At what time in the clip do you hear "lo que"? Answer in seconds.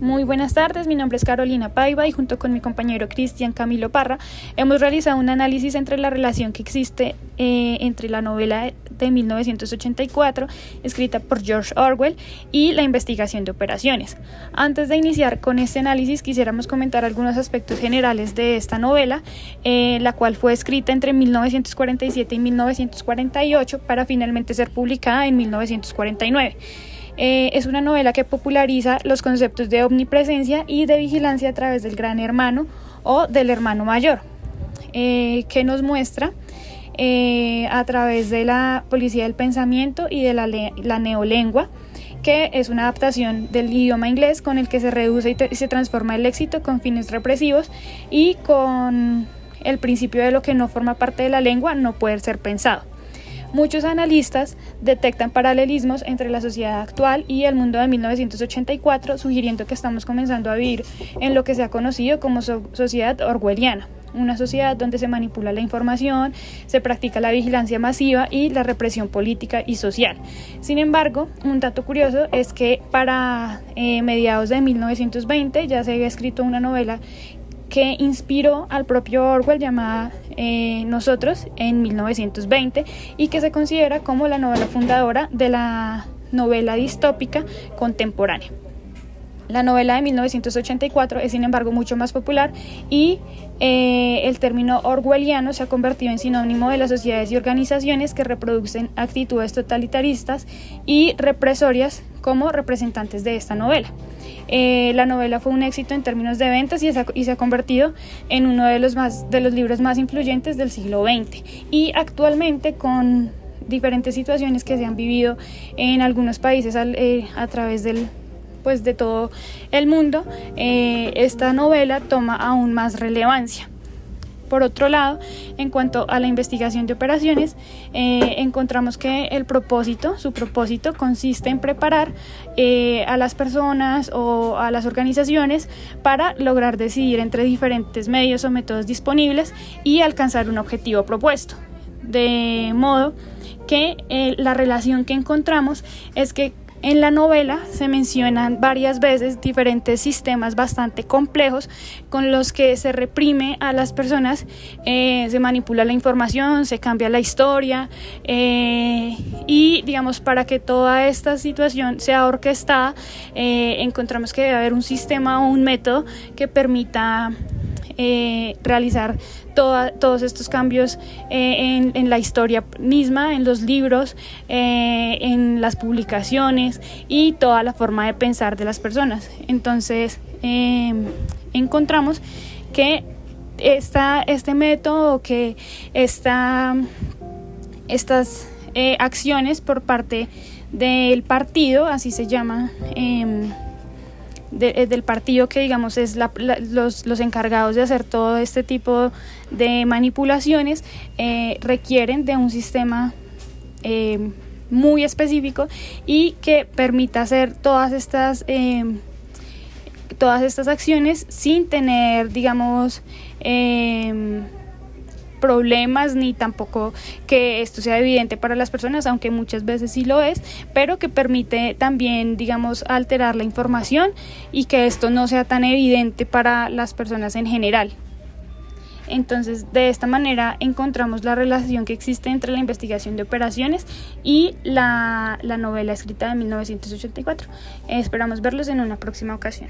50.30-50.54, 61.36-61.54